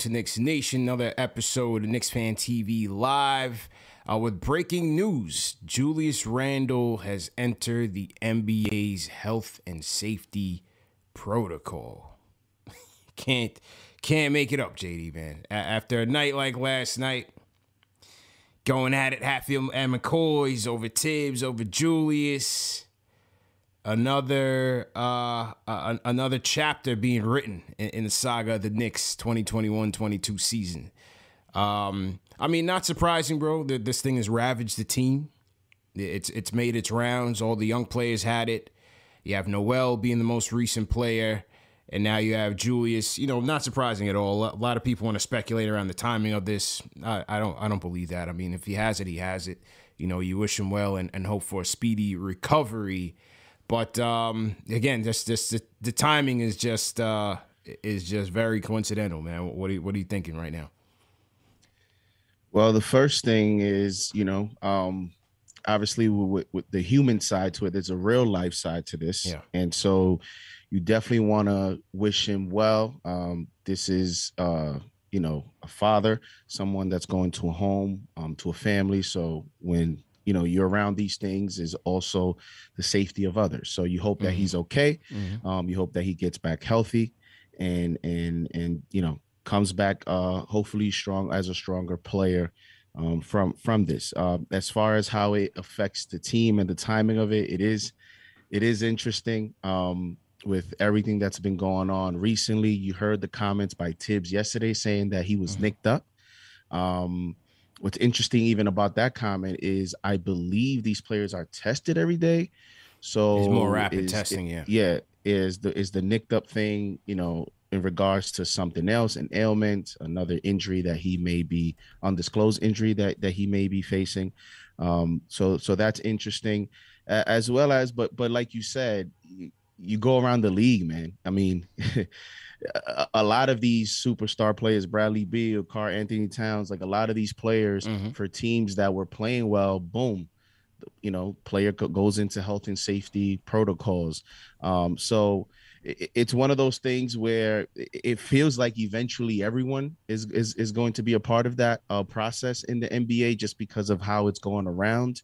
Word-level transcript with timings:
To 0.00 0.08
Knicks 0.08 0.38
Nation, 0.38 0.80
another 0.80 1.12
episode 1.18 1.84
of 1.84 1.90
Knicks 1.90 2.08
Fan 2.08 2.34
TV 2.34 2.88
Live. 2.88 3.68
Uh, 4.10 4.16
with 4.16 4.40
breaking 4.40 4.96
news, 4.96 5.56
Julius 5.66 6.26
Randle 6.26 6.98
has 6.98 7.30
entered 7.36 7.92
the 7.92 8.10
NBA's 8.22 9.08
health 9.08 9.60
and 9.66 9.84
safety 9.84 10.62
protocol. 11.12 12.16
can't 13.16 13.60
can't 14.00 14.32
make 14.32 14.52
it 14.52 14.60
up, 14.60 14.74
JD 14.74 15.14
man. 15.14 15.44
A- 15.50 15.54
after 15.54 16.00
a 16.00 16.06
night 16.06 16.34
like 16.34 16.56
last 16.56 16.96
night, 16.96 17.28
going 18.64 18.94
at 18.94 19.12
it 19.12 19.22
Hatfield 19.22 19.70
and 19.74 19.92
McCoy's 19.92 20.66
over 20.66 20.88
Thibs, 20.88 21.42
over 21.42 21.62
Julius 21.62 22.86
another 23.84 24.88
uh, 24.94 25.52
another 26.04 26.38
chapter 26.38 26.96
being 26.96 27.22
written 27.22 27.62
in, 27.78 27.88
in, 27.90 28.04
the 28.04 28.10
saga 28.10 28.54
of 28.54 28.62
the 28.62 28.70
Knicks 28.70 29.16
2021-22 29.16 30.40
season. 30.40 30.90
Um, 31.54 32.20
I 32.38 32.46
mean, 32.46 32.66
not 32.66 32.86
surprising, 32.86 33.38
bro. 33.38 33.64
That 33.64 33.84
this 33.84 34.00
thing 34.00 34.16
has 34.16 34.28
ravaged 34.28 34.78
the 34.78 34.84
team. 34.84 35.30
It's 35.94 36.30
it's 36.30 36.52
made 36.52 36.76
its 36.76 36.90
rounds. 36.90 37.42
All 37.42 37.56
the 37.56 37.66
young 37.66 37.84
players 37.84 38.22
had 38.22 38.48
it. 38.48 38.70
You 39.24 39.34
have 39.34 39.48
Noel 39.48 39.96
being 39.96 40.18
the 40.18 40.24
most 40.24 40.52
recent 40.52 40.88
player, 40.88 41.44
and 41.88 42.02
now 42.04 42.18
you 42.18 42.34
have 42.34 42.56
Julius. 42.56 43.18
You 43.18 43.26
know, 43.26 43.40
not 43.40 43.62
surprising 43.62 44.08
at 44.08 44.16
all. 44.16 44.44
A 44.44 44.54
lot 44.54 44.76
of 44.76 44.84
people 44.84 45.04
want 45.06 45.16
to 45.16 45.20
speculate 45.20 45.68
around 45.68 45.88
the 45.88 45.94
timing 45.94 46.32
of 46.32 46.44
this. 46.44 46.82
I, 47.02 47.24
I 47.28 47.38
don't 47.38 47.60
I 47.60 47.68
don't 47.68 47.80
believe 47.80 48.08
that. 48.10 48.28
I 48.28 48.32
mean, 48.32 48.54
if 48.54 48.64
he 48.64 48.74
has 48.74 49.00
it, 49.00 49.06
he 49.06 49.16
has 49.16 49.48
it. 49.48 49.60
You 49.96 50.06
know, 50.06 50.20
you 50.20 50.38
wish 50.38 50.58
him 50.58 50.70
well 50.70 50.96
and, 50.96 51.10
and 51.12 51.26
hope 51.26 51.42
for 51.42 51.60
a 51.60 51.66
speedy 51.66 52.16
recovery. 52.16 53.16
But 53.70 54.00
um, 54.00 54.56
again, 54.68 55.04
just 55.04 55.28
just 55.28 55.52
the, 55.52 55.62
the 55.80 55.92
timing 55.92 56.40
is 56.40 56.56
just 56.56 56.98
uh, 56.98 57.36
is 57.84 58.02
just 58.02 58.32
very 58.32 58.60
coincidental, 58.60 59.22
man. 59.22 59.46
What 59.46 59.70
are 59.70 59.74
you, 59.74 59.80
what 59.80 59.94
are 59.94 59.98
you 59.98 60.04
thinking 60.04 60.36
right 60.36 60.52
now? 60.52 60.70
Well, 62.50 62.72
the 62.72 62.80
first 62.80 63.24
thing 63.24 63.60
is, 63.60 64.10
you 64.12 64.24
know, 64.24 64.50
um, 64.60 65.12
obviously 65.68 66.08
with, 66.08 66.48
with, 66.50 66.68
the 66.72 66.80
human 66.80 67.20
side 67.20 67.54
to 67.54 67.66
it, 67.66 67.72
there's 67.72 67.90
a 67.90 67.96
real 67.96 68.26
life 68.26 68.54
side 68.54 68.86
to 68.86 68.96
this, 68.96 69.24
yeah. 69.24 69.42
and 69.54 69.72
so 69.72 70.18
you 70.70 70.80
definitely 70.80 71.26
want 71.26 71.46
to 71.46 71.80
wish 71.92 72.28
him 72.28 72.50
well. 72.50 73.00
Um, 73.04 73.46
this 73.66 73.88
is, 73.88 74.32
uh, 74.36 74.80
you 75.12 75.20
know, 75.20 75.44
a 75.62 75.68
father, 75.68 76.20
someone 76.48 76.88
that's 76.88 77.06
going 77.06 77.30
to 77.32 77.50
a 77.50 77.52
home, 77.52 78.08
um, 78.16 78.34
to 78.36 78.50
a 78.50 78.52
family. 78.52 79.02
So 79.02 79.46
when 79.60 80.02
you 80.30 80.34
know 80.34 80.44
you're 80.44 80.68
around 80.68 80.96
these 80.96 81.16
things 81.16 81.58
is 81.58 81.74
also 81.82 82.36
the 82.76 82.84
safety 82.84 83.24
of 83.24 83.36
others 83.36 83.68
so 83.68 83.82
you 83.82 84.00
hope 84.00 84.20
that 84.20 84.28
mm-hmm. 84.28 84.36
he's 84.36 84.54
okay 84.54 84.96
mm-hmm. 85.10 85.44
um, 85.44 85.68
you 85.68 85.74
hope 85.74 85.92
that 85.92 86.04
he 86.04 86.14
gets 86.14 86.38
back 86.38 86.62
healthy 86.62 87.12
and 87.58 87.98
and 88.04 88.46
and 88.54 88.80
you 88.92 89.02
know 89.02 89.18
comes 89.42 89.72
back 89.72 90.04
uh 90.06 90.38
hopefully 90.42 90.88
strong 90.88 91.32
as 91.32 91.48
a 91.48 91.54
stronger 91.62 91.96
player 91.96 92.52
um, 92.96 93.20
from 93.20 93.52
from 93.54 93.84
this 93.86 94.14
uh, 94.16 94.38
as 94.52 94.70
far 94.70 94.94
as 94.94 95.08
how 95.08 95.34
it 95.34 95.50
affects 95.56 96.06
the 96.06 96.18
team 96.18 96.60
and 96.60 96.70
the 96.70 96.76
timing 96.76 97.18
of 97.18 97.32
it 97.32 97.50
it 97.50 97.60
is 97.60 97.92
it 98.52 98.62
is 98.62 98.84
interesting 98.84 99.52
um, 99.64 100.16
with 100.44 100.74
everything 100.78 101.18
that's 101.18 101.40
been 101.40 101.56
going 101.56 101.90
on 101.90 102.16
recently 102.16 102.70
you 102.70 102.94
heard 102.94 103.20
the 103.20 103.26
comments 103.26 103.74
by 103.74 103.90
Thibs 103.98 104.30
yesterday 104.30 104.74
saying 104.74 105.10
that 105.10 105.24
he 105.24 105.34
was 105.34 105.54
mm-hmm. 105.54 105.64
nicked 105.64 105.88
up 105.88 106.06
um, 106.70 107.34
what's 107.80 107.96
interesting 107.96 108.42
even 108.42 108.66
about 108.66 108.94
that 108.94 109.14
comment 109.14 109.58
is 109.62 109.94
I 110.04 110.18
believe 110.18 110.82
these 110.82 111.00
players 111.00 111.34
are 111.34 111.46
tested 111.46 111.98
every 111.98 112.16
day. 112.16 112.50
So 113.00 113.38
it's 113.38 113.48
more 113.48 113.70
rapid 113.70 114.04
is, 114.04 114.12
testing, 114.12 114.46
yeah. 114.46 114.64
Yeah. 114.66 115.00
Is 115.24 115.58
the 115.58 115.76
is 115.78 115.90
the 115.90 116.00
nicked 116.00 116.32
up 116.32 116.46
thing, 116.48 116.98
you 117.06 117.14
know, 117.14 117.46
in 117.72 117.82
regards 117.82 118.32
to 118.32 118.44
something 118.44 118.88
else, 118.88 119.16
an 119.16 119.28
ailment, 119.32 119.96
another 120.00 120.40
injury 120.44 120.82
that 120.82 120.96
he 120.96 121.16
may 121.16 121.42
be 121.42 121.76
undisclosed 122.02 122.62
injury 122.62 122.92
that 122.94 123.20
that 123.20 123.32
he 123.32 123.46
may 123.46 123.68
be 123.68 123.82
facing. 123.82 124.32
Um, 124.78 125.20
so 125.28 125.58
so 125.58 125.74
that's 125.74 126.00
interesting, 126.00 126.68
as 127.06 127.50
well 127.50 127.70
as 127.70 127.92
but 127.92 128.14
but 128.16 128.30
like 128.30 128.54
you 128.54 128.62
said, 128.62 129.10
you, 129.80 129.98
go 129.98 130.18
around 130.18 130.42
the 130.42 130.50
league, 130.50 130.86
man. 130.86 131.12
I 131.24 131.30
mean, 131.30 131.66
a, 133.14 133.22
lot 133.22 133.48
of 133.48 133.60
these 133.60 133.92
superstar 133.92 134.56
players, 134.56 134.86
Bradley 134.86 135.24
Beal, 135.24 135.62
Karl-Anthony 135.62 136.28
Towns, 136.28 136.70
like 136.70 136.82
a 136.82 136.86
lot 136.86 137.10
of 137.10 137.16
these 137.16 137.32
players 137.32 137.86
mm-hmm. 137.86 138.10
for 138.10 138.28
teams 138.28 138.76
that 138.76 138.92
were 138.92 139.06
playing 139.06 139.48
well, 139.48 139.80
boom, 139.80 140.28
you 141.02 141.10
know, 141.10 141.36
player 141.44 141.72
goes 141.72 142.18
into 142.18 142.42
health 142.42 142.68
and 142.68 142.78
safety 142.78 143.38
protocols. 143.38 144.22
Um, 144.62 144.96
so 144.98 145.48
it's 145.82 146.34
one 146.34 146.50
of 146.50 146.58
those 146.58 146.78
things 146.78 147.16
where 147.16 147.66
it 147.74 148.18
feels 148.18 148.58
like 148.58 148.78
eventually 148.78 149.42
everyone 149.42 149.96
is 150.08 150.26
is, 150.26 150.54
is 150.56 150.72
going 150.72 150.92
to 150.92 151.02
be 151.02 151.14
a 151.14 151.20
part 151.20 151.46
of 151.46 151.56
that 151.56 151.80
uh, 151.88 152.02
process 152.02 152.64
in 152.64 152.80
the 152.80 152.88
NBA 152.88 153.38
just 153.38 153.56
because 153.56 153.88
of 153.88 154.00
how 154.00 154.26
it's 154.26 154.38
going 154.38 154.66
around 154.66 155.22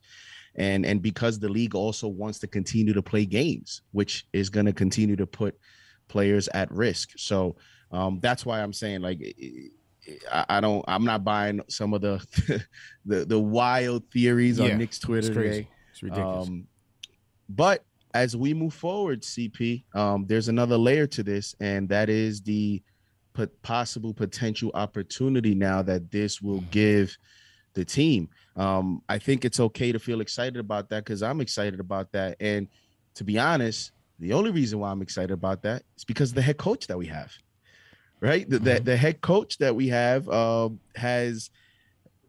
and 0.56 0.85
and 0.87 1.03
because 1.03 1.38
the 1.38 1.49
league 1.49 1.75
also 1.75 2.08
wants 2.08 2.38
to 2.38 2.47
continue 2.47 2.93
to 2.93 3.03
play 3.03 3.25
games 3.26 3.82
which 3.93 4.26
is 4.32 4.49
going 4.49 4.67
to 4.67 4.73
continue 4.73 5.17
to 5.17 5.26
put 5.26 5.58
players 6.08 6.49
at 6.55 6.70
risk. 6.70 7.11
So 7.17 7.56
um, 7.93 8.19
that's 8.20 8.44
why 8.44 8.62
I'm 8.62 8.73
saying 8.73 9.00
like 9.00 9.20
I, 10.32 10.44
I 10.49 10.61
don't. 10.61 10.85
I'm 10.87 11.05
not 11.05 11.25
buying 11.25 11.61
some 11.69 11.94
of 11.94 12.00
the 12.00 12.64
the 13.05 13.25
the 13.25 13.38
wild 13.38 14.08
theories 14.11 14.58
yeah, 14.58 14.73
on 14.73 14.79
Knicks 14.79 14.99
Twitter 14.99 15.29
it's 15.29 15.37
today. 15.37 15.69
It's 15.91 16.03
ridiculous. 16.03 16.49
Um, 16.49 16.67
but 17.49 17.85
as 18.14 18.37
we 18.37 18.55
move 18.55 18.75
forward, 18.75 19.23
CP, 19.23 19.85
um, 19.94 20.26
there's 20.26 20.49
another 20.49 20.76
layer 20.76 21.06
to 21.08 21.23
this, 21.23 21.55
and 21.61 21.88
that 21.88 22.08
is 22.08 22.41
the 22.41 22.82
possible 23.62 24.14
potential 24.14 24.70
opportunity 24.75 25.55
now 25.55 25.82
that 25.82 26.11
this 26.11 26.41
will 26.41 26.62
give 26.70 27.17
the 27.75 27.85
team. 27.85 28.29
Um, 28.56 29.03
I 29.08 29.19
think 29.19 29.44
it's 29.44 29.61
okay 29.61 29.93
to 29.93 29.99
feel 29.99 30.20
excited 30.20 30.56
about 30.56 30.88
that 30.88 31.05
because 31.05 31.23
I'm 31.23 31.41
excited 31.41 31.79
about 31.79 32.12
that. 32.12 32.37
And 32.41 32.69
to 33.14 33.25
be 33.25 33.38
honest, 33.38 33.93
the 34.19 34.32
only 34.32 34.50
reason 34.50 34.79
why 34.79 34.91
I'm 34.91 35.03
excited 35.03 35.32
about 35.32 35.62
that 35.62 35.82
is 35.97 36.05
because 36.05 36.32
the 36.32 36.43
head 36.43 36.56
coach 36.56 36.87
that 36.87 36.97
we 36.97 37.06
have, 37.06 37.32
right? 38.20 38.49
The, 38.49 38.56
mm-hmm. 38.56 38.64
the, 38.64 38.81
the, 38.81 38.97
head 38.97 39.20
coach 39.20 39.58
that 39.58 39.76
we 39.76 39.88
have 39.88 40.29
uh, 40.29 40.70
has 40.94 41.50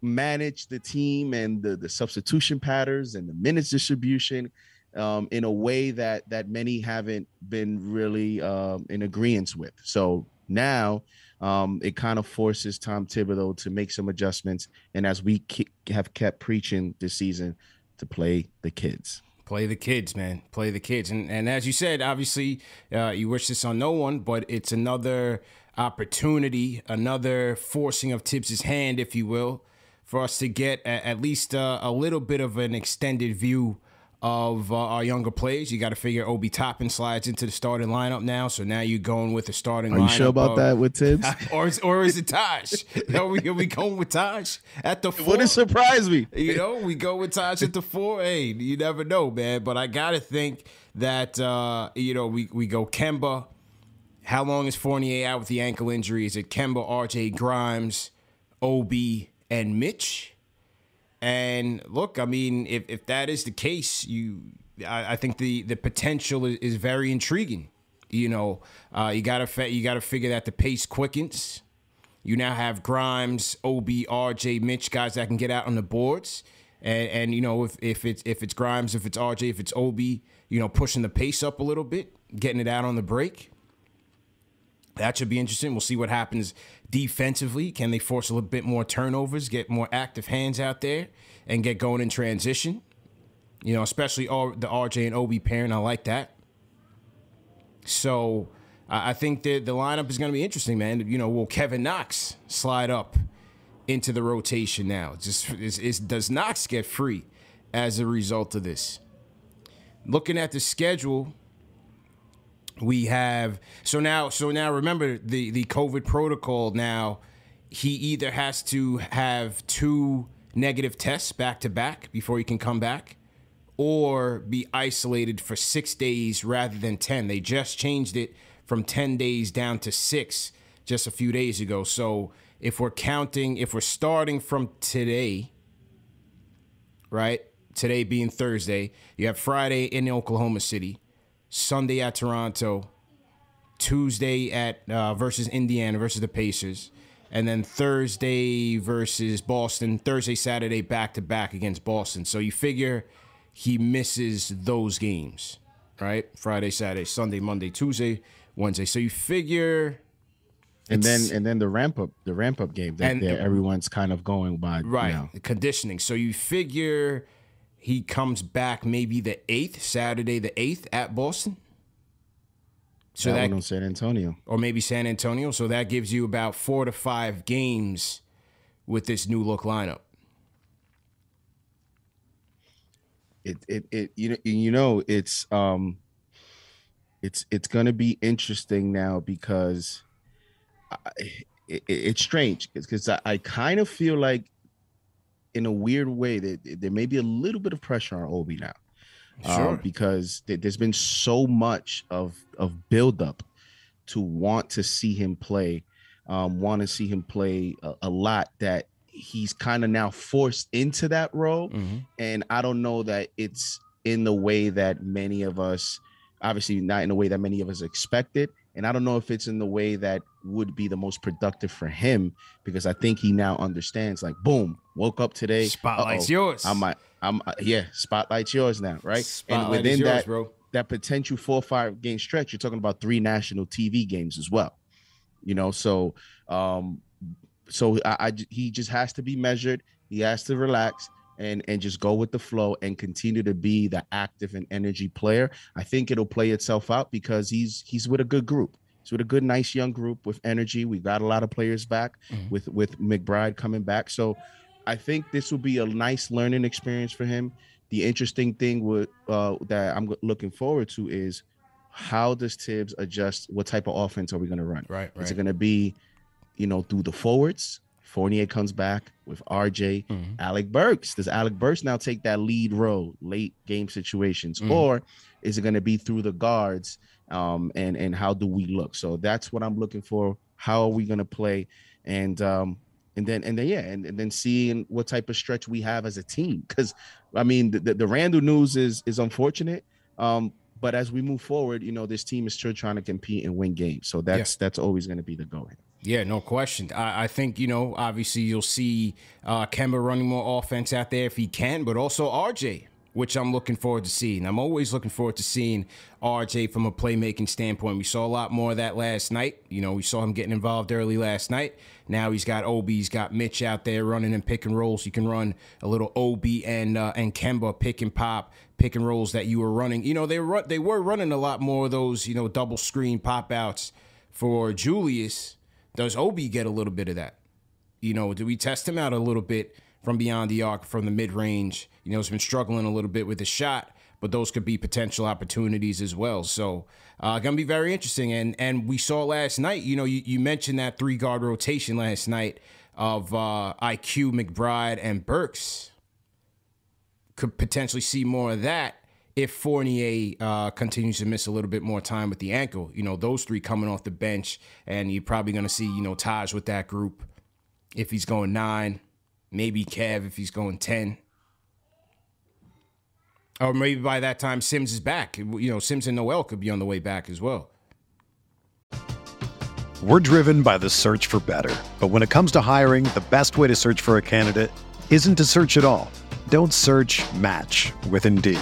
managed 0.02 0.70
the 0.70 0.80
team 0.80 1.34
and 1.34 1.64
the, 1.64 1.78
the 1.78 1.90
substitution 1.90 2.60
patterns 2.60 3.16
and 3.16 3.28
the 3.28 3.34
minutes 3.34 3.70
distribution 3.70 4.52
um, 4.96 5.28
in 5.32 5.44
a 5.44 5.52
way 5.52 5.92
that 5.92 6.30
that 6.30 6.50
many 6.50 6.82
haven't 6.82 7.28
been 7.48 7.92
really 7.92 8.42
um, 8.42 8.86
in 8.90 9.04
agreement 9.04 9.56
with. 9.56 9.74
So 9.84 10.26
now 10.50 11.04
um, 11.42 11.80
it 11.84 11.96
kind 11.96 12.18
of 12.18 12.26
forces 12.26 12.80
Tom 12.80 13.06
Thibodeau 13.06 13.56
to 13.58 13.70
make 13.70 13.92
some 13.92 14.10
adjustments, 14.10 14.68
and 14.94 15.06
as 15.06 15.22
we 15.22 15.40
ke- 15.40 15.70
have 15.90 16.14
kept 16.14 16.40
preaching 16.40 16.96
this 17.00 17.14
season, 17.14 17.56
to 17.98 18.06
play 18.06 18.48
the 18.62 18.72
kids. 18.72 19.22
Play 19.46 19.66
the 19.66 19.76
kids, 19.76 20.16
man. 20.16 20.42
Play 20.52 20.72
the 20.72 20.80
kids, 20.80 21.10
and 21.10 21.30
and 21.32 21.48
as 21.48 21.66
you 21.66 21.74
said, 21.74 22.02
obviously, 22.02 22.60
uh, 22.94 23.10
you 23.10 23.30
wish 23.30 23.48
this 23.48 23.64
on 23.64 23.80
no 23.80 23.92
one, 23.92 24.20
but 24.20 24.46
it's 24.48 24.72
another 24.72 25.42
opportunity, 25.78 26.82
another 26.88 27.56
forcing 27.56 28.12
of 28.12 28.24
Thibs's 28.24 28.64
hand, 28.64 29.00
if 29.00 29.16
you 29.16 29.26
will, 29.26 29.64
for 30.04 30.22
us 30.22 30.38
to 30.40 30.50
get 30.50 30.82
a, 30.82 31.08
at 31.08 31.22
least 31.22 31.54
uh, 31.54 31.80
a 31.82 31.92
little 31.92 32.20
bit 32.20 32.42
of 32.42 32.58
an 32.58 32.74
extended 32.74 33.36
view 33.38 33.78
of 34.22 34.72
uh, 34.72 34.76
our 34.76 35.04
younger 35.04 35.30
players. 35.30 35.72
You 35.72 35.78
got 35.78 35.90
to 35.90 35.96
figure 35.96 36.26
Obi 36.26 36.50
Toppin 36.50 36.90
slides 36.90 37.28
into 37.28 37.46
the 37.46 37.52
starting 37.52 37.90
lineup 37.90 38.24
now. 38.24 38.48
So 38.48 38.64
now 38.64 38.82
you're 38.82 39.00
going 39.00 39.34
with 39.34 39.46
the 39.46 39.54
starting 39.54 39.94
lineup. 39.94 40.00
Are 40.00 40.04
you 40.04 40.10
sure 40.10 40.28
about 40.28 40.52
of, 40.52 40.58
that 40.58 40.78
with 40.78 40.98
Thibs? 40.98 41.28
or, 41.54 41.68
is, 41.68 41.80
or 41.80 42.04
is 42.04 42.18
it 42.18 42.28
Taj? 42.28 42.84
are, 43.14 43.28
we, 43.28 43.48
are 43.48 43.54
we 43.54 43.68
going 43.68 43.98
with 43.98 44.10
Taj 44.10 44.58
at 44.84 45.02
the 45.02 45.12
four? 45.12 45.28
Wouldn't 45.28 45.50
surprise 45.50 46.10
me. 46.10 46.28
You 46.34 46.58
know, 46.58 46.76
we 46.76 46.96
go 46.96 47.18
with 47.18 47.32
Taj 47.32 47.62
at 47.62 47.74
the 47.74 47.82
four. 47.82 48.22
Hey, 48.22 48.46
you 48.46 48.78
never 48.78 49.04
know, 49.04 49.30
man. 49.30 49.64
But 49.64 49.78
I 49.78 49.88
got 49.88 50.12
to 50.12 50.20
think 50.20 50.64
that, 50.96 51.40
uh, 51.40 51.92
you 51.96 52.14
know, 52.14 52.28
we, 52.28 52.50
we 52.52 52.66
go 52.66 52.86
Kemba. 52.86 53.48
How 54.24 54.44
long 54.44 54.68
is 54.68 54.76
Fournier 54.76 55.28
out 55.28 55.40
with 55.40 55.48
the 55.48 55.62
ankle 55.62 55.90
injury? 55.90 56.26
Is 56.26 56.36
it 56.36 56.50
Kemba, 56.50 56.90
RJ 56.90 57.36
Grimes, 57.36 58.12
Obi, 58.62 59.30
and 59.50 59.80
Mitch? 59.80 60.36
And 61.22 61.82
look, 61.88 62.20
I 62.20 62.26
mean, 62.26 62.68
if, 62.68 62.84
if 62.88 63.06
that 63.08 63.30
is 63.30 63.44
the 63.44 63.52
case, 63.52 64.06
you, 64.06 64.42
I, 64.88 65.14
I 65.14 65.16
think 65.16 65.38
the 65.38 65.64
the 65.64 65.76
potential 65.76 66.46
is, 66.46 66.58
is 66.58 66.76
very 66.76 67.12
intriguing. 67.12 67.70
You 68.10 68.30
know, 68.30 68.62
uh, 68.94 69.12
you 69.14 69.22
gotta 69.22 69.48
fa- 69.48 69.70
you 69.70 69.84
gotta 69.84 70.02
figure 70.02 70.30
that 70.30 70.46
the 70.46 70.52
pace 70.52 70.86
quickens. 70.86 71.62
You 72.24 72.36
now 72.36 72.54
have 72.54 72.84
Grimes, 72.84 73.56
Ob, 73.64 73.88
RJ, 73.88 74.62
Mitch, 74.62 74.92
guys 74.92 75.14
that 75.14 75.28
can 75.28 75.38
get 75.38 75.50
out 75.50 75.66
on 75.66 75.76
the 75.76 75.82
boards. 75.82 76.44
And, 76.82 77.10
and 77.10 77.36
you 77.36 77.42
know, 77.42 77.64
if, 77.64 77.78
if 77.82 78.06
it's 78.06 78.22
if 78.26 78.44
it's 78.44 78.54
Grimes, 78.54 78.96
if 78.96 79.06
it's 79.06 79.18
RJ, 79.18 79.50
if 79.50 79.60
it's 79.60 79.74
Ob, 79.76 80.00
you 80.00 80.22
know, 80.50 80.70
pushing 80.70 81.02
the 81.02 81.10
pace 81.10 81.42
up 81.42 81.60
a 81.60 81.64
little 81.64 81.84
bit, 81.84 82.16
getting 82.36 82.60
it 82.60 82.68
out 82.68 82.86
on 82.86 82.96
the 82.96 83.02
break. 83.02 83.52
That 84.98 85.18
should 85.18 85.30
be 85.30 85.40
interesting. 85.40 85.72
We'll 85.72 85.82
see 85.82 85.96
what 85.96 86.10
happens 86.10 86.54
defensively. 86.90 87.72
Can 87.72 87.92
they 87.92 88.00
force 88.00 88.30
a 88.30 88.34
little 88.34 88.50
bit 88.50 88.64
more 88.64 88.84
turnovers, 88.84 89.50
get 89.50 89.70
more 89.70 89.90
active 89.92 90.28
hands 90.28 90.60
out 90.60 90.82
there, 90.82 91.08
and 91.48 91.64
get 91.64 91.78
going 91.78 92.02
in 92.02 92.10
transition? 92.10 92.82
You 93.64 93.74
know, 93.74 93.84
especially 93.84 94.28
all 94.28 94.52
the 94.52 94.68
RJ 94.68 95.08
and 95.08 95.16
OB 95.16 95.44
pairing. 95.44 95.72
I 95.72 95.78
like 95.78 96.04
that. 96.06 96.32
So 97.86 98.50
I 98.90 99.14
think 99.14 99.44
that 99.44 99.66
the 99.66 99.74
lineup 99.74 100.10
is 100.10 100.18
going 100.18 100.30
to 100.30 100.34
be 100.34 100.44
interesting, 100.44 100.78
man. 100.78 101.08
You 101.08 101.18
know, 101.18 101.30
will 101.30 101.46
Kevin 101.46 101.84
Knox 101.84 102.36
slide 102.48 102.90
up 102.90 103.18
into 103.88 104.14
the 104.14 104.24
rotation 104.24 104.88
now? 104.88 105.16
Just 105.20 105.50
is, 105.52 105.80
is, 105.80 106.00
does 106.00 106.30
Knox 106.30 106.68
get 106.68 106.86
free 106.86 107.26
as 107.74 108.00
a 108.00 108.06
result 108.06 108.56
of 108.56 108.64
this? 108.64 109.00
Looking 110.06 110.38
at 110.38 110.52
the 110.52 110.60
schedule, 110.60 111.34
we 112.82 113.06
have 113.06 113.60
so 113.84 114.00
now 114.00 114.30
so 114.30 114.52
now 114.52 114.72
remember 114.72 115.18
the 115.18 115.52
the 115.52 115.64
covid 115.66 116.06
protocol 116.06 116.72
now 116.72 117.20
he 117.70 117.90
either 117.90 118.32
has 118.32 118.64
to 118.64 118.98
have 118.98 119.66
two 119.68 120.28
negative 120.56 120.98
tests 120.98 121.32
back 121.32 121.60
to 121.60 121.70
back 121.70 122.12
before 122.12 122.38
he 122.38 122.44
can 122.44 122.58
come 122.58 122.80
back 122.80 123.18
or 123.78 124.40
be 124.40 124.66
isolated 124.74 125.40
for 125.40 125.56
6 125.56 125.96
days 125.96 126.44
rather 126.44 126.78
than 126.78 126.98
10 126.98 127.28
they 127.28 127.40
just 127.40 127.78
changed 127.78 128.16
it 128.16 128.36
from 128.66 128.84
10 128.84 129.18
days 129.18 129.52
down 129.52 129.80
to 129.80 129.92
6 129.92 130.52
just 130.86 131.06
a 131.06 131.12
few 131.12 131.32
days 131.32 131.60
ago. 131.60 131.84
So 131.84 132.32
if 132.60 132.80
we're 132.80 132.92
counting 132.92 133.58
if 133.58 133.74
we're 133.74 133.82
starting 133.82 134.40
from 134.40 134.70
today 134.80 135.52
right 137.10 137.42
today 137.76 138.04
being 138.04 138.30
thursday 138.30 138.92
you 139.16 139.28
have 139.28 139.38
friday 139.38 139.86
in 139.86 140.10
oklahoma 140.10 140.60
city 140.60 140.98
Sunday 141.50 142.02
at 142.02 142.16
Toronto, 142.16 142.90
Tuesday 143.78 144.52
at 144.52 144.82
uh, 144.90 145.14
versus 145.14 145.48
Indiana 145.48 145.98
versus 145.98 146.22
the 146.22 146.28
Pacers, 146.28 146.92
and 147.32 147.48
then 147.48 147.64
Thursday 147.64 148.78
versus 148.78 149.42
Boston. 149.42 150.00
Thursday, 150.00 150.36
Saturday, 150.36 150.82
back 150.82 151.14
to 151.14 151.22
back 151.22 151.54
against 151.54 151.84
Boston. 151.84 152.26
So 152.26 152.40
you 152.40 152.52
figure 152.52 153.06
he 153.54 153.78
misses 153.78 154.50
those 154.50 155.00
games, 155.00 155.60
right? 156.00 156.28
Friday, 156.36 156.70
Saturday, 156.70 157.06
Sunday, 157.06 157.40
Monday, 157.40 157.70
Tuesday, 157.70 158.22
Wednesday. 158.56 158.86
So 158.86 159.00
you 159.00 159.10
figure. 159.10 160.00
And 160.90 161.04
then 161.04 161.22
and 161.34 161.46
then 161.46 161.60
the 161.60 161.68
ramp 161.68 162.00
up 162.00 162.12
the 162.24 162.34
ramp 162.34 162.62
up 162.62 162.74
game 162.74 162.96
that, 162.98 163.12
and, 163.12 163.22
that 163.22 163.40
everyone's 163.40 163.90
kind 163.90 164.14
of 164.14 164.24
going 164.24 164.58
by 164.58 164.82
right 164.82 165.12
now. 165.12 165.30
conditioning. 165.44 166.00
So 166.00 166.14
you 166.14 166.34
figure 166.34 167.26
he 167.80 168.02
comes 168.02 168.42
back 168.42 168.86
maybe 168.86 169.22
the 169.22 169.40
eighth, 169.50 169.82
Saturday 169.82 170.40
the 170.40 170.58
eighth 170.60 170.88
at 170.92 171.16
Boston. 171.16 171.58
So 173.14 173.32
that, 173.34 173.48
that 173.48 173.52
one 173.52 173.62
San 173.62 173.84
Antonio, 173.84 174.38
or 174.46 174.58
maybe 174.58 174.80
San 174.80 175.08
Antonio. 175.08 175.52
So 175.52 175.68
that 175.68 175.90
gives 175.90 176.14
you 176.14 176.24
about 176.24 176.54
four 176.54 176.86
to 176.86 176.92
five 176.92 177.46
games 177.46 178.22
with 178.86 179.06
this 179.06 179.28
new 179.28 179.44
look 179.44 179.62
lineup. 179.62 180.00
It 183.44 183.58
it 183.68 183.86
it 183.92 184.12
you 184.16 184.30
know 184.30 184.38
you 184.44 184.72
know 184.72 185.04
it's 185.08 185.48
um 185.52 185.98
it's 187.22 187.46
it's 187.50 187.68
gonna 187.68 187.94
be 187.94 188.20
interesting 188.22 188.92
now 188.92 189.20
because 189.20 190.04
I, 190.92 190.98
it, 191.68 191.84
it's 191.88 192.22
strange 192.22 192.72
because 192.74 193.10
I, 193.10 193.20
I 193.26 193.38
kind 193.38 193.80
of 193.80 193.90
feel 193.90 194.16
like 194.16 194.52
in 195.58 195.66
a 195.66 195.72
weird 195.72 196.08
way 196.08 196.40
that 196.40 196.60
there 196.80 196.92
may 196.92 197.06
be 197.06 197.18
a 197.18 197.22
little 197.24 197.60
bit 197.60 197.74
of 197.74 197.82
pressure 197.82 198.16
on 198.16 198.34
Obi 198.34 198.58
now. 198.58 198.74
Um, 199.46 199.56
sure. 199.56 199.80
Because 199.84 200.42
th- 200.48 200.62
there's 200.62 200.78
been 200.78 200.94
so 200.94 201.46
much 201.48 202.06
of 202.10 202.36
of 202.58 202.90
buildup 202.90 203.44
to 204.08 204.22
want 204.22 204.70
to 204.72 204.84
see 204.84 205.14
him 205.14 205.36
play, 205.36 205.84
um, 206.28 206.60
want 206.60 206.82
to 206.82 206.88
see 206.88 207.08
him 207.08 207.24
play 207.24 207.76
a, 207.84 207.94
a 208.04 208.10
lot 208.10 208.50
that 208.60 208.88
he's 209.08 209.52
kind 209.54 209.84
of 209.84 209.90
now 209.90 210.10
forced 210.10 210.70
into 210.72 211.10
that 211.10 211.34
role. 211.34 211.70
Mm-hmm. 211.70 211.98
And 212.20 212.44
I 212.50 212.62
don't 212.62 212.82
know 212.82 213.04
that 213.04 213.30
it's 213.38 213.80
in 214.06 214.24
the 214.24 214.34
way 214.34 214.70
that 214.70 215.04
many 215.04 215.44
of 215.44 215.60
us, 215.60 216.00
obviously 216.42 216.80
not 216.80 217.04
in 217.04 217.10
the 217.10 217.16
way 217.16 217.28
that 217.28 217.40
many 217.40 217.62
of 217.62 217.70
us 217.70 217.82
expected. 217.82 218.50
And 218.78 218.86
I 218.86 218.92
don't 218.92 219.04
know 219.04 219.18
if 219.18 219.32
it's 219.32 219.48
in 219.48 219.58
the 219.58 219.66
way 219.66 219.96
that 219.96 220.22
would 220.46 220.76
be 220.76 220.88
the 220.88 220.96
most 220.96 221.24
productive 221.24 221.72
for 221.72 221.88
him 221.88 222.34
because 222.64 222.86
I 222.86 222.94
think 222.94 223.18
he 223.18 223.32
now 223.32 223.58
understands 223.58 224.22
like 224.22 224.36
boom, 224.44 224.78
woke 224.96 225.20
up 225.20 225.34
today. 225.34 225.66
Spotlight's 225.66 226.30
yours. 226.30 226.64
I'm 226.64 226.84
I'm 227.22 227.42
uh, 227.48 227.54
yeah, 227.60 227.86
spotlight's 227.92 228.54
yours 228.54 228.80
now, 228.80 229.00
right? 229.02 229.26
Spotlight 229.26 229.62
and 229.62 229.72
within 229.72 230.00
yours, 230.00 230.10
that 230.10 230.26
bro. 230.26 230.52
that 230.74 230.88
potential 230.88 231.38
four 231.38 231.56
or 231.56 231.64
five 231.64 232.02
game 232.02 232.20
stretch, 232.20 232.54
you're 232.54 232.60
talking 232.60 232.78
about 232.78 233.02
three 233.02 233.20
national 233.20 233.66
TV 233.66 234.08
games 234.08 234.38
as 234.38 234.52
well. 234.52 234.78
You 235.44 235.56
know, 235.56 235.72
so 235.72 236.14
um 236.48 237.02
so 237.70 237.98
I, 238.06 238.28
I 238.28 238.32
he 238.50 238.70
just 238.70 238.92
has 238.92 239.12
to 239.14 239.24
be 239.24 239.36
measured. 239.36 239.82
He 240.08 240.20
has 240.20 240.44
to 240.44 240.56
relax 240.56 241.10
and 241.38 241.64
and 241.68 241.82
just 241.82 242.00
go 242.00 242.14
with 242.14 242.32
the 242.32 242.40
flow 242.40 242.76
and 242.82 242.98
continue 242.98 243.44
to 243.44 243.54
be 243.54 243.88
the 243.88 244.06
active 244.12 244.54
and 244.54 244.66
energy 244.72 245.08
player. 245.08 245.52
I 245.76 245.84
think 245.84 246.12
it'll 246.12 246.26
play 246.26 246.52
itself 246.52 246.92
out 246.92 247.12
because 247.12 247.50
he's 247.50 247.84
he's 247.86 248.08
with 248.08 248.22
a 248.22 248.26
good 248.26 248.46
group. 248.46 248.78
He's 249.04 249.12
with 249.12 249.22
a 249.22 249.26
good, 249.26 249.44
nice 249.44 249.74
young 249.74 249.92
group 249.92 250.26
with 250.26 250.40
energy. 250.44 250.86
We 250.86 251.00
got 251.00 251.22
a 251.22 251.26
lot 251.26 251.44
of 251.44 251.50
players 251.50 251.86
back 251.86 252.18
mm-hmm. 252.30 252.50
with 252.50 252.68
with 252.70 253.00
McBride 253.00 253.56
coming 253.56 253.84
back. 253.84 254.10
So 254.10 254.38
I 254.86 254.96
think 254.96 255.32
this 255.32 255.52
will 255.52 255.60
be 255.60 255.78
a 255.80 255.86
nice 255.86 256.32
learning 256.32 256.66
experience 256.66 257.12
for 257.12 257.26
him. 257.26 257.52
The 257.90 258.04
interesting 258.04 258.54
thing 258.54 258.84
would 258.84 259.10
uh, 259.28 259.56
that 259.68 259.96
I'm 259.96 260.14
looking 260.22 260.52
forward 260.52 260.90
to 260.90 261.10
is 261.10 261.44
how 261.92 262.36
does 262.36 262.56
Thibs 262.56 262.94
adjust? 262.98 263.50
What 263.50 263.66
type 263.66 263.88
of 263.88 263.96
offense 263.96 264.34
are 264.34 264.38
we 264.38 264.48
going 264.48 264.60
to 264.60 264.66
run? 264.66 264.86
Right, 264.88 265.10
right. 265.16 265.24
Is 265.24 265.32
it 265.32 265.36
going 265.36 265.48
to 265.48 265.54
be 265.54 265.96
you 266.58 266.68
know, 266.68 266.82
through 266.82 267.04
the 267.04 267.12
forwards. 267.12 267.80
Fournier 268.08 268.46
comes 268.46 268.72
back 268.72 269.12
with 269.26 269.44
RJ, 269.52 270.06
mm-hmm. 270.08 270.34
Alec 270.40 270.72
Burks. 270.72 271.14
Does 271.14 271.28
Alec 271.28 271.54
Burks 271.54 271.84
now 271.84 271.98
take 271.98 272.24
that 272.24 272.40
lead 272.40 272.74
role 272.74 273.16
late 273.22 273.54
game 273.66 273.90
situations, 273.90 274.60
mm-hmm. 274.60 274.72
or 274.72 275.04
is 275.42 275.58
it 275.58 275.62
going 275.62 275.74
to 275.74 275.82
be 275.82 275.98
through 275.98 276.22
the 276.22 276.32
guards? 276.32 276.98
Um, 277.30 277.72
and 277.76 277.98
and 277.98 278.16
how 278.16 278.34
do 278.34 278.48
we 278.48 278.66
look? 278.66 278.96
So 278.96 279.18
that's 279.18 279.52
what 279.52 279.62
I'm 279.62 279.78
looking 279.78 280.02
for. 280.02 280.38
How 280.56 280.84
are 280.84 280.90
we 280.90 281.06
going 281.06 281.18
to 281.18 281.26
play? 281.26 281.68
And 282.06 282.42
um, 282.42 282.78
and 283.18 283.28
then 283.28 283.44
and 283.44 283.60
then 283.60 283.68
yeah, 283.68 283.82
and, 283.82 284.06
and 284.06 284.18
then 284.18 284.32
seeing 284.32 284.86
what 284.88 285.08
type 285.08 285.30
of 285.30 285.36
stretch 285.36 285.68
we 285.68 285.82
have 285.82 286.06
as 286.06 286.18
a 286.18 286.24
team. 286.24 286.64
Because 286.66 286.94
I 287.36 287.44
mean, 287.44 287.72
the, 287.72 287.80
the, 287.80 287.94
the 287.94 288.08
Randle 288.08 288.42
news 288.42 288.78
is 288.78 289.04
is 289.06 289.20
unfortunate. 289.20 289.84
Um, 290.18 290.54
but 290.80 290.96
as 290.96 291.12
we 291.12 291.22
move 291.22 291.42
forward, 291.42 291.84
you 291.84 291.92
know, 291.92 292.06
this 292.06 292.24
team 292.24 292.48
is 292.48 292.54
still 292.54 292.74
trying 292.74 292.96
to 292.96 293.02
compete 293.02 293.44
and 293.44 293.58
win 293.58 293.74
games. 293.74 294.08
So 294.08 294.22
that's 294.22 294.54
yeah. 294.54 294.58
that's 294.60 294.80
always 294.80 295.08
going 295.08 295.18
to 295.18 295.24
be 295.24 295.36
the 295.36 295.46
goal. 295.46 295.70
Yeah, 296.02 296.24
no 296.24 296.42
question. 296.42 296.92
I, 296.94 297.24
I, 297.24 297.28
think, 297.28 297.60
you 297.60 297.68
know, 297.68 297.96
obviously 297.98 298.44
you'll 298.44 298.62
see 298.62 299.16
uh, 299.44 299.66
Kemba 299.66 300.04
running 300.04 300.28
more 300.28 300.60
offense 300.60 300.94
out 300.94 301.12
there 301.12 301.26
if 301.26 301.36
he 301.36 301.48
can, 301.48 301.84
but 301.84 301.98
also 301.98 302.30
RJ, 302.30 302.86
which 303.14 303.36
I'm 303.36 303.52
looking 303.52 303.76
forward 303.76 304.04
to 304.04 304.10
seeing. 304.10 304.46
I'm 304.46 304.60
always 304.60 304.94
looking 304.94 305.10
forward 305.10 305.36
to 305.38 305.44
seeing 305.44 305.86
RJ 306.22 306.72
from 306.72 306.86
a 306.86 306.92
playmaking 306.92 307.50
standpoint. 307.50 307.98
We 307.98 308.04
saw 308.04 308.26
a 308.26 308.28
lot 308.28 308.52
more 308.52 308.72
of 308.72 308.78
that 308.78 308.96
last 308.96 309.32
night. 309.32 309.58
You 309.70 309.82
know, 309.82 309.94
we 309.94 310.04
saw 310.04 310.24
him 310.24 310.34
getting 310.34 310.52
involved 310.52 310.92
early 310.92 311.18
last 311.18 311.50
night. 311.50 311.76
Now 312.08 312.32
he's 312.32 312.46
got 312.46 312.64
Obi, 312.64 312.96
he's 312.96 313.10
got 313.10 313.34
Mitch 313.34 313.62
out 313.62 313.84
there 313.84 314.06
running 314.06 314.34
and 314.34 314.46
pick 314.46 314.66
and 314.66 314.78
rolls. 314.78 315.06
You 315.06 315.12
can 315.12 315.28
run 315.28 315.56
a 315.82 315.88
little 315.88 316.12
Obi 316.16 316.64
and 316.64 316.98
uh, 316.98 317.12
and 317.16 317.34
Kemba 317.34 317.78
pick 317.78 318.02
and 318.02 318.14
pop 318.14 318.54
pick 318.78 318.96
and 318.96 319.06
rolls 319.06 319.32
that 319.32 319.48
you 319.48 319.60
were 319.60 319.72
running. 319.72 320.04
You 320.04 320.14
know, 320.14 320.26
they 320.26 320.40
were 320.40 320.62
they 320.62 320.80
were 320.80 321.02
running 321.02 321.32
a 321.32 321.38
lot 321.38 321.60
more 321.60 321.86
of 321.86 321.92
those, 321.92 322.28
you 322.28 322.36
know, 322.36 322.48
double 322.48 322.78
screen 322.78 323.20
pop 323.20 323.52
outs 323.52 323.92
for 324.32 324.72
Julius. 324.72 325.57
Does 325.98 326.16
Obi 326.16 326.48
get 326.48 326.68
a 326.68 326.70
little 326.70 326.94
bit 326.94 327.10
of 327.10 327.16
that? 327.16 327.40
You 328.00 328.14
know, 328.14 328.34
do 328.34 328.46
we 328.46 328.56
test 328.56 328.88
him 328.88 329.00
out 329.00 329.14
a 329.14 329.18
little 329.18 329.42
bit 329.42 329.76
from 330.04 330.16
beyond 330.16 330.50
the 330.50 330.62
arc, 330.62 330.86
from 330.86 331.06
the 331.06 331.12
mid 331.12 331.34
range? 331.34 331.90
You 332.04 332.12
know, 332.12 332.20
he's 332.20 332.30
been 332.30 332.40
struggling 332.40 332.86
a 332.86 332.92
little 332.92 333.10
bit 333.10 333.26
with 333.26 333.40
his 333.40 333.48
shot, 333.48 333.98
but 334.22 334.32
those 334.32 334.52
could 334.52 334.64
be 334.64 334.78
potential 334.78 335.26
opportunities 335.26 336.00
as 336.00 336.16
well. 336.16 336.44
So, 336.44 336.86
uh, 337.20 337.40
gonna 337.40 337.58
be 337.58 337.64
very 337.64 337.94
interesting. 337.94 338.32
And 338.32 338.56
and 338.60 338.88
we 338.88 339.00
saw 339.00 339.24
last 339.24 339.58
night. 339.58 339.82
You 339.82 339.96
know, 339.96 340.06
you, 340.06 340.22
you 340.24 340.40
mentioned 340.40 340.78
that 340.78 341.00
three 341.00 341.18
guard 341.18 341.42
rotation 341.42 341.98
last 341.98 342.28
night 342.28 342.60
of 342.96 343.34
uh, 343.34 343.74
IQ, 343.82 344.34
McBride, 344.34 345.00
and 345.02 345.26
Burks 345.26 345.92
could 347.36 347.58
potentially 347.58 348.02
see 348.02 348.24
more 348.24 348.52
of 348.52 348.62
that 348.62 349.04
if 349.38 349.52
Fournier 349.52 350.34
uh, 350.40 350.72
continues 350.72 351.20
to 351.20 351.26
miss 351.28 351.46
a 351.46 351.52
little 351.52 351.70
bit 351.70 351.84
more 351.84 352.02
time 352.02 352.32
with 352.32 352.40
the 352.40 352.52
ankle. 352.54 352.90
You 352.96 353.04
know, 353.04 353.16
those 353.16 353.44
three 353.44 353.60
coming 353.60 353.88
off 353.88 354.04
the 354.04 354.10
bench, 354.10 354.60
and 354.88 355.12
you're 355.12 355.22
probably 355.22 355.54
going 355.54 355.64
to 355.64 355.70
see, 355.70 355.86
you 355.86 356.02
know, 356.02 356.16
Taj 356.16 356.56
with 356.56 356.66
that 356.66 356.88
group 356.88 357.24
if 357.96 358.10
he's 358.10 358.26
going 358.26 358.52
nine, 358.52 359.00
maybe 359.52 359.86
Kev 359.86 360.26
if 360.26 360.38
he's 360.38 360.50
going 360.50 360.80
10. 360.80 361.20
Or 363.62 363.76
maybe 363.76 364.02
by 364.02 364.20
that 364.22 364.40
time 364.40 364.60
Sims 364.60 364.92
is 364.92 365.00
back. 365.00 365.38
You 365.38 365.70
know, 365.70 365.78
Sims 365.78 366.08
and 366.08 366.16
Noel 366.16 366.44
could 366.44 366.60
be 366.60 366.72
on 366.72 366.80
the 366.80 366.86
way 366.86 366.98
back 366.98 367.30
as 367.30 367.40
well. 367.40 367.70
We're 370.02 370.20
driven 370.20 370.64
by 370.64 370.80
the 370.80 370.90
search 370.90 371.28
for 371.28 371.40
better. 371.40 371.76
But 372.00 372.08
when 372.08 372.24
it 372.24 372.32
comes 372.32 372.52
to 372.54 372.62
hiring, 372.62 373.04
the 373.04 373.24
best 373.30 373.60
way 373.60 373.68
to 373.68 373.76
search 373.76 374.02
for 374.02 374.18
a 374.18 374.22
candidate 374.22 374.72
isn't 375.12 375.36
to 375.36 375.46
search 375.46 375.78
at 375.78 375.86
all. 375.86 376.10
Don't 376.50 376.74
search 376.74 377.22
match 377.36 377.94
with 378.10 378.26
Indeed. 378.26 378.62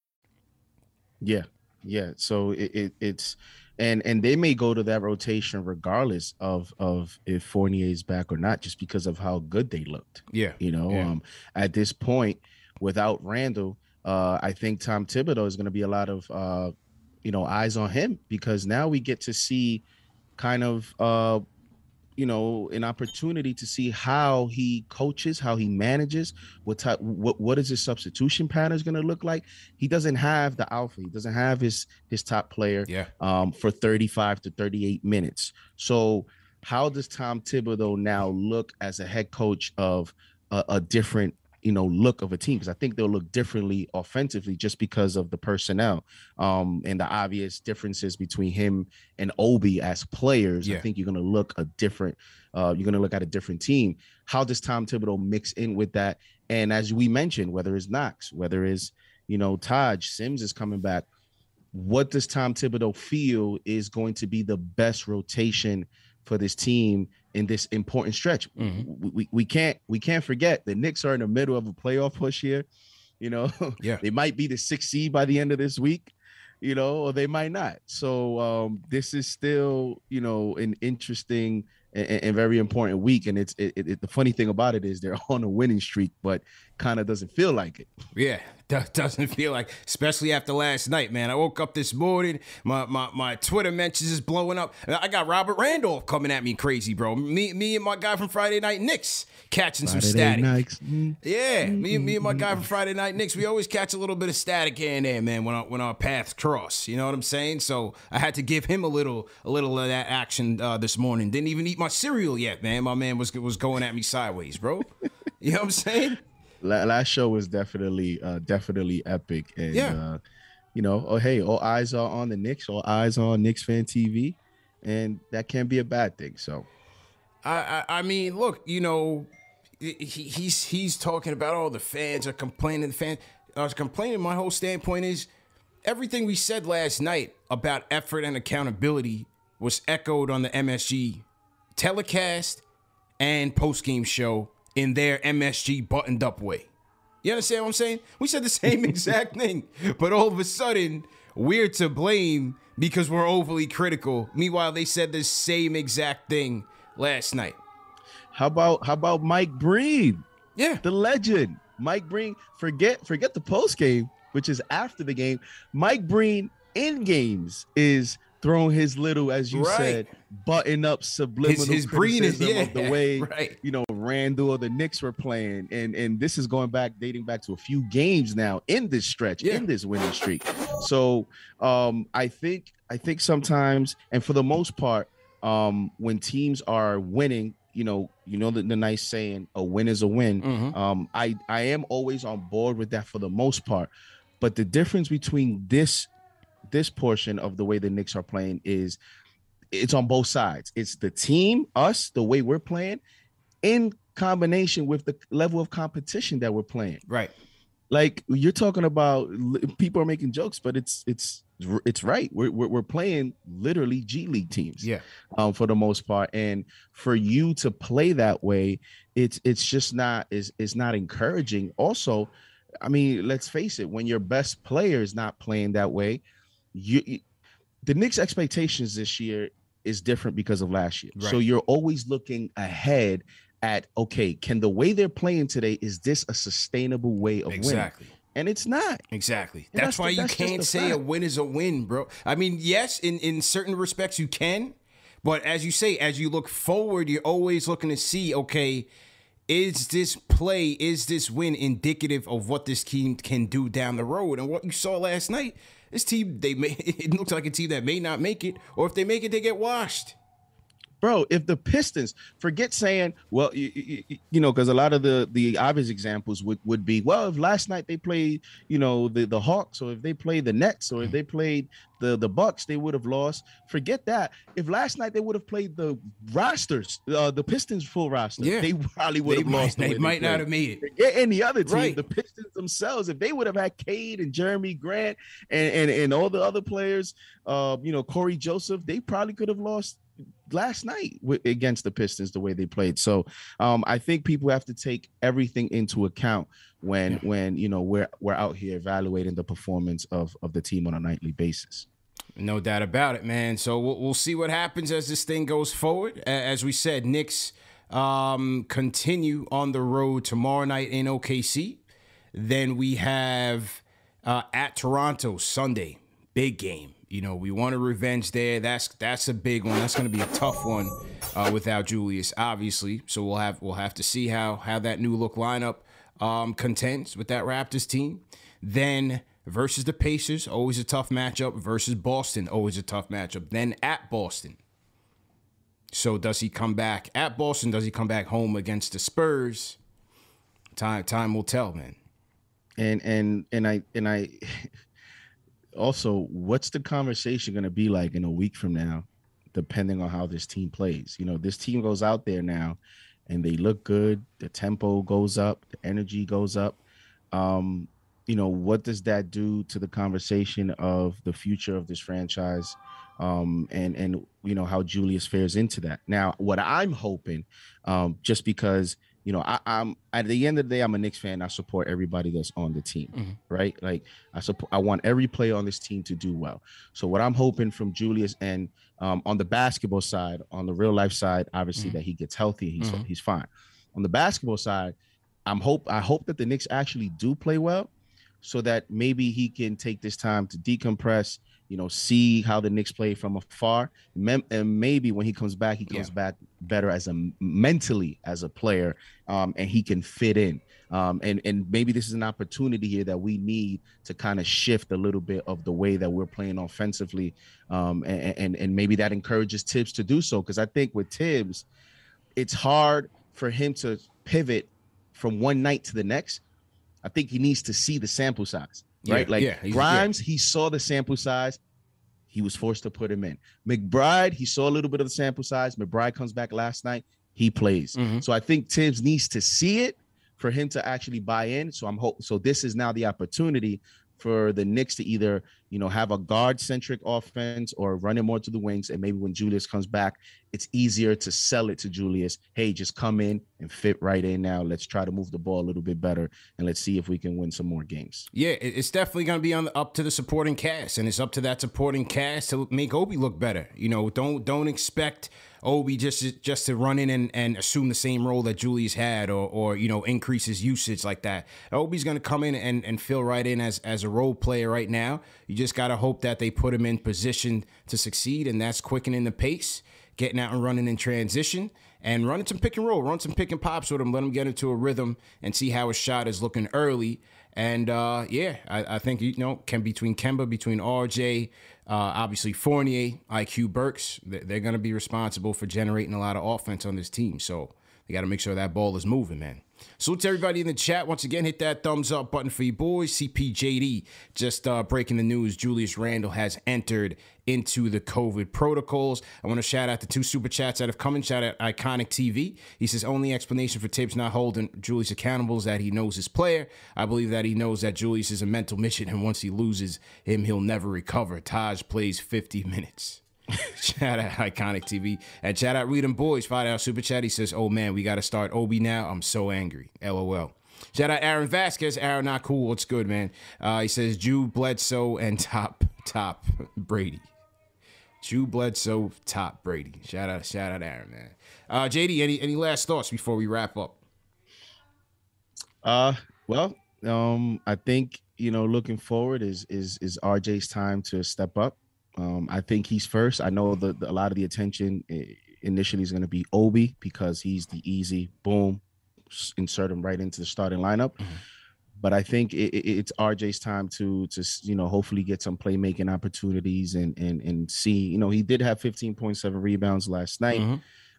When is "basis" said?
301.31-301.87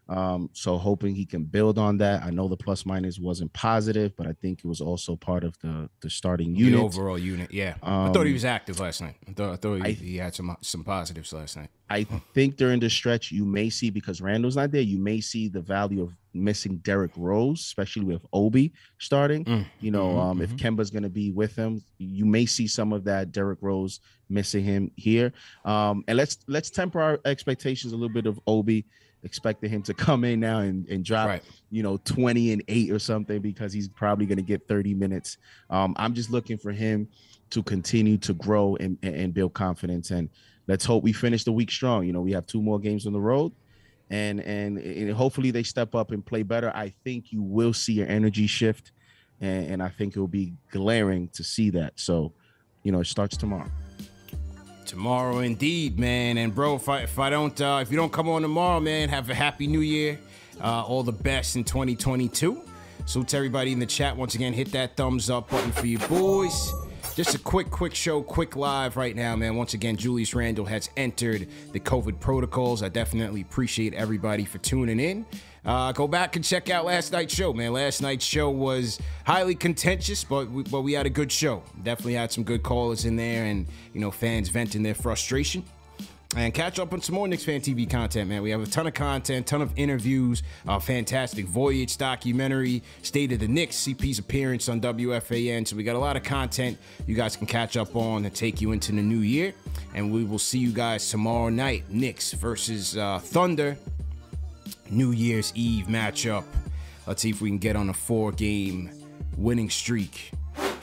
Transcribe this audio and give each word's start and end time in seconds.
Um, 0.09 0.49
so 0.51 0.77
hoping 0.77 1.15
he 1.15 1.25
can 1.25 1.45
build 1.45 1.77
on 1.77 1.97
that. 1.99 2.23
I 2.23 2.29
know 2.29 2.49
the 2.49 2.57
plus 2.57 2.85
minus 2.85 3.19
wasn't 3.19 3.53
positive, 3.53 4.15
but 4.17 4.27
I 4.27 4.33
think 4.33 4.59
it 4.59 4.67
was 4.67 4.81
also 4.81 5.15
part 5.15 5.45
of 5.45 5.57
the 5.59 5.89
the 6.01 6.09
starting 6.09 6.55
unit. 6.55 6.79
The 6.79 6.85
overall 6.85 7.17
unit, 7.17 7.53
yeah. 7.53 7.75
Um, 7.81 8.09
I 8.09 8.11
thought 8.11 8.25
he 8.25 8.31
um, 8.31 8.33
was 8.33 8.45
active 8.45 8.81
last 8.81 9.01
night. 9.01 9.15
I 9.39 9.55
thought, 9.55 9.75
he, 9.75 9.81
I, 9.83 9.91
he, 9.91 10.17
had 10.17 10.35
some 10.35 10.55
some 10.61 10.83
positives 10.83 11.33
last 11.33 11.57
night. 11.57 11.69
I 11.89 12.03
think 12.33 12.57
during 12.57 12.79
the 12.79 12.89
stretch 12.89 13.31
you 13.31 13.45
may 13.45 13.69
see 13.69 13.89
because 13.89 14.21
Randle's 14.21 14.55
not 14.55 14.71
there, 14.71 14.81
you 14.81 14.97
may 14.97 15.21
see 15.21 15.47
the 15.47 15.61
value 15.61 16.01
of 16.01 16.15
missing 16.33 16.77
Derrick 16.77 17.11
Rose, 17.15 17.59
especially 17.59 18.05
with 18.05 18.25
Obi 18.33 18.73
starting. 18.97 19.45
Mm, 19.45 19.65
you 19.79 19.91
know, 19.91 20.09
mm-hmm, 20.09 20.19
um, 20.19 20.39
mm-hmm. 20.39 20.43
if 20.43 20.55
Kemba's 20.57 20.89
going 20.89 21.03
to 21.03 21.09
be 21.09 21.31
with 21.31 21.55
him, 21.55 21.83
you 21.97 22.25
may 22.25 22.45
see 22.45 22.67
some 22.67 22.93
of 22.93 23.03
that 23.05 23.31
Derrick 23.31 23.59
Rose 23.61 23.99
missing 24.29 24.63
him 24.63 24.91
here. 24.95 25.33
Um, 25.65 26.03
and 26.07 26.17
let's 26.17 26.37
let's 26.47 26.69
temper 26.69 27.01
our 27.01 27.19
expectations 27.25 27.93
a 27.93 27.95
little 27.95 28.13
bit 28.13 28.25
of 28.25 28.39
Obi 28.47 28.85
expecting 29.23 29.69
him 29.69 29.81
to 29.83 29.93
come 29.93 30.23
in 30.23 30.39
now 30.39 30.59
and, 30.59 30.87
and 30.87 31.03
drop, 31.03 31.27
right. 31.27 31.43
you 31.71 31.83
know, 31.83 31.97
20 31.97 32.53
and 32.53 32.63
eight 32.67 32.91
or 32.91 32.99
something 32.99 33.39
because 33.39 33.73
he's 33.73 33.87
probably 33.87 34.25
going 34.25 34.37
to 34.37 34.43
get 34.43 34.67
30 34.67 34.93
minutes. 34.93 35.37
Um, 35.69 35.95
I'm 35.97 36.13
just 36.13 36.29
looking 36.29 36.57
for 36.57 36.71
him 36.71 37.07
to 37.53 37.61
continue 37.61 38.17
to 38.17 38.33
grow 38.33 38.75
and, 38.79 38.97
and 39.03 39.31
build 39.33 39.53
confidence. 39.53 40.09
And 40.09 40.29
let's 40.67 40.83
hope 40.83 41.03
we 41.03 41.13
finish 41.13 41.43
the 41.43 41.51
week 41.51 41.69
strong. 41.69 42.05
You 42.05 42.11
know, 42.11 42.21
we 42.21 42.31
have 42.31 42.47
two 42.47 42.61
more 42.61 42.79
games 42.79 43.05
on 43.05 43.13
the 43.13 43.21
road. 43.21 43.51
And, 44.09 44.39
and, 44.41 44.79
and 44.79 45.11
hopefully 45.11 45.51
they 45.51 45.61
step 45.61 45.93
up 45.93 46.11
and 46.11 46.25
play 46.25 46.41
better. 46.41 46.71
I 46.75 46.93
think 47.03 47.31
you 47.31 47.43
will 47.43 47.73
see 47.73 47.93
your 47.93 48.07
energy 48.07 48.47
shift, 48.47 48.91
and, 49.39 49.67
and 49.67 49.83
I 49.83 49.89
think 49.89 50.15
it 50.15 50.19
will 50.19 50.27
be 50.27 50.53
glaring 50.71 51.29
to 51.29 51.43
see 51.43 51.69
that. 51.71 51.93
So, 51.99 52.33
you 52.83 52.91
know, 52.91 52.99
it 52.99 53.07
starts 53.07 53.37
tomorrow. 53.37 53.69
Tomorrow, 54.85 55.39
indeed, 55.39 55.97
man. 55.97 56.37
And 56.37 56.53
bro, 56.53 56.75
if 56.75 56.89
I 56.89 56.99
if 57.01 57.17
I 57.17 57.29
don't 57.29 57.59
uh, 57.59 57.79
if 57.81 57.89
you 57.89 57.97
don't 57.97 58.11
come 58.11 58.27
on 58.29 58.41
tomorrow, 58.41 58.79
man, 58.79 59.09
have 59.09 59.29
a 59.29 59.33
happy 59.33 59.65
New 59.65 59.79
Year. 59.79 60.19
Uh, 60.61 60.83
all 60.83 61.01
the 61.01 61.11
best 61.11 61.55
in 61.55 61.63
2022. 61.63 62.61
So 63.05 63.23
to 63.23 63.37
everybody 63.37 63.71
in 63.71 63.79
the 63.79 63.85
chat, 63.85 64.15
once 64.15 64.35
again, 64.35 64.53
hit 64.53 64.71
that 64.73 64.95
thumbs 64.95 65.29
up 65.29 65.49
button 65.49 65.71
for 65.71 65.87
you 65.87 65.97
boys. 65.99 66.73
Just 67.15 67.35
a 67.35 67.39
quick, 67.39 67.69
quick 67.69 67.93
show, 67.93 68.23
quick 68.23 68.55
live 68.55 68.97
right 68.97 69.15
now, 69.15 69.35
man. 69.35 69.55
Once 69.55 69.75
again, 69.75 69.97
Julius 69.97 70.33
Randle 70.33 70.65
has 70.65 70.89
entered 70.97 71.47
the 71.71 71.79
COVID 71.79 72.19
protocols. 72.19 72.81
I 72.81 72.89
definitely 72.89 73.41
appreciate 73.41 73.93
everybody 73.93 74.45
for 74.45 74.57
tuning 74.57 74.99
in. 74.99 75.23
Uh, 75.63 75.91
go 75.91 76.07
back 76.07 76.35
and 76.35 76.43
check 76.43 76.71
out 76.71 76.85
last 76.85 77.11
night's 77.11 77.35
show, 77.35 77.53
man. 77.53 77.71
Last 77.71 78.01
night's 78.01 78.25
show 78.25 78.49
was 78.49 78.99
highly 79.27 79.53
contentious, 79.53 80.23
but 80.23 80.49
we, 80.49 80.63
but 80.63 80.81
we 80.81 80.93
had 80.93 81.05
a 81.05 81.09
good 81.11 81.31
show. 81.31 81.61
Definitely 81.83 82.15
had 82.15 82.31
some 82.31 82.43
good 82.43 82.63
callers 82.63 83.05
in 83.05 83.15
there, 83.15 83.45
and 83.45 83.67
you 83.93 84.01
know 84.01 84.09
fans 84.09 84.49
venting 84.49 84.81
their 84.81 84.95
frustration. 84.95 85.63
And 86.35 86.51
catch 86.51 86.79
up 86.79 86.91
on 86.93 87.01
some 87.01 87.13
more 87.13 87.27
Knicks 87.27 87.43
Fan 87.43 87.61
TV 87.61 87.87
content, 87.87 88.27
man. 88.27 88.41
We 88.41 88.49
have 88.49 88.61
a 88.61 88.65
ton 88.65 88.87
of 88.87 88.95
content, 88.95 89.45
ton 89.45 89.61
of 89.61 89.71
interviews, 89.77 90.41
a 90.67 90.79
fantastic 90.79 91.45
Voyage 91.45 91.97
documentary, 91.97 92.81
State 93.03 93.31
of 93.33 93.39
the 93.39 93.47
Knicks, 93.47 93.75
CP's 93.75 94.17
appearance 94.17 94.67
on 94.67 94.81
WFAN. 94.81 95.67
So 95.67 95.75
we 95.75 95.83
got 95.83 95.95
a 95.95 95.99
lot 95.99 96.17
of 96.17 96.23
content 96.23 96.79
you 97.05 97.13
guys 97.15 97.35
can 97.35 97.45
catch 97.45 97.77
up 97.77 97.95
on 97.95 98.25
and 98.25 98.33
take 98.33 98.61
you 98.61 98.71
into 98.71 98.91
the 98.91 99.01
new 99.01 99.19
year. 99.19 99.53
And 99.93 100.11
we 100.11 100.23
will 100.23 100.39
see 100.39 100.57
you 100.57 100.71
guys 100.71 101.07
tomorrow 101.07 101.49
night. 101.49 101.83
Knicks 101.89 102.33
versus 102.33 102.97
uh, 102.97 103.19
Thunder 103.19 103.77
New 104.89 105.11
Year's 105.11 105.51
Eve 105.55 105.85
matchup. 105.85 106.45
Let's 107.05 107.21
see 107.21 107.29
if 107.29 107.41
we 107.41 107.49
can 107.49 107.59
get 107.59 107.75
on 107.75 107.89
a 107.89 107.93
four 107.93 108.31
game 108.31 108.89
winning 109.37 109.69
streak. 109.69 110.31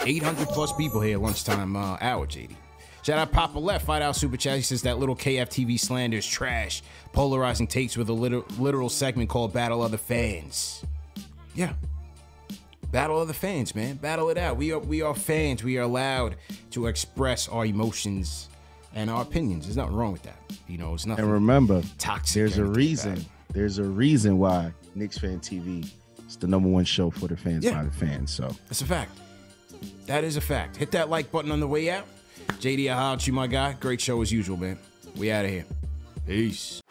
800 0.07 0.49
plus 0.49 0.73
people 0.75 1.01
here 1.01 1.17
at 1.17 1.23
lunchtime 1.23 1.75
uh, 1.75 1.97
hour, 2.01 2.27
JD. 2.27 2.55
Shout 3.03 3.19
out 3.19 3.33
Papa 3.33 3.59
Left, 3.59 3.85
fight 3.87 4.03
out 4.03 4.15
super 4.17 4.37
chat. 4.37 4.57
He 4.57 4.63
says 4.63 4.83
that 4.83 4.99
little 4.99 5.17
KFTV 5.17 5.81
slander 5.81 6.19
is 6.19 6.27
trash, 6.27 6.83
polarizing 7.13 7.67
takes 7.67 7.97
with 7.97 8.09
a 8.09 8.13
literal, 8.13 8.45
literal 8.59 8.89
segment 8.91 9.31
called 9.31 9.53
Battle 9.53 9.83
of 9.83 9.91
the 9.91 9.99
Fans. 9.99 10.85
Yeah. 11.55 11.73
battle 12.93 13.21
of 13.21 13.29
the 13.29 13.35
fans, 13.35 13.75
man. 13.75 13.97
Battle 13.97 14.29
it 14.31 14.39
out. 14.39 14.57
We 14.57 14.73
are 14.73 14.79
we 14.79 15.03
are 15.03 15.15
fans. 15.15 15.63
We 15.65 15.79
are 15.79 15.83
allowed 15.83 16.37
to 16.73 16.87
express 16.87 17.49
our 17.49 17.65
emotions 17.65 18.49
and 18.95 19.09
our 19.11 19.23
opinions. 19.23 19.67
There's 19.67 19.77
nothing 19.77 19.95
wrong 19.97 20.13
with 20.13 20.23
that. 20.25 20.37
You 20.69 20.79
know, 20.79 20.95
it's 20.95 21.07
nothing. 21.07 21.25
And 21.25 21.33
remember, 21.33 21.83
toxic. 21.99 22.35
There's 22.35 22.59
a 22.59 22.65
reason. 22.65 23.25
There's 23.53 23.79
a 23.79 23.85
reason 23.85 24.39
why 24.39 24.73
Knicks 24.95 25.19
Fan 25.19 25.41
TV 25.41 25.89
is 26.29 26.37
the 26.37 26.47
number 26.47 26.69
one 26.69 26.85
show 26.85 27.11
for 27.11 27.27
the 27.29 27.37
fans 27.37 27.65
Yeah. 27.65 27.75
by 27.75 27.85
the 27.85 27.91
fans. 27.91 28.31
So 28.33 28.55
That's 28.69 28.81
a 28.83 28.87
fact. 28.87 29.17
That 30.07 30.23
is 30.25 30.37
a 30.37 30.41
fact. 30.41 30.77
Hit 30.77 30.91
that 30.93 31.09
like 31.11 31.31
button 31.33 31.51
on 31.51 31.61
the 31.61 31.67
way 31.69 31.91
out. 31.91 32.07
JD, 32.59 32.91
I'll 32.91 32.99
holler 32.99 33.15
at 33.15 33.27
you, 33.27 33.33
my 33.33 33.47
guy. 33.47 33.75
Great 33.75 34.01
show 34.01 34.21
as 34.23 34.33
usual, 34.33 34.57
man. 34.57 34.79
We 35.17 35.31
out 35.31 35.45
of 35.45 35.51
here. 35.51 35.65
Peace. 36.27 36.83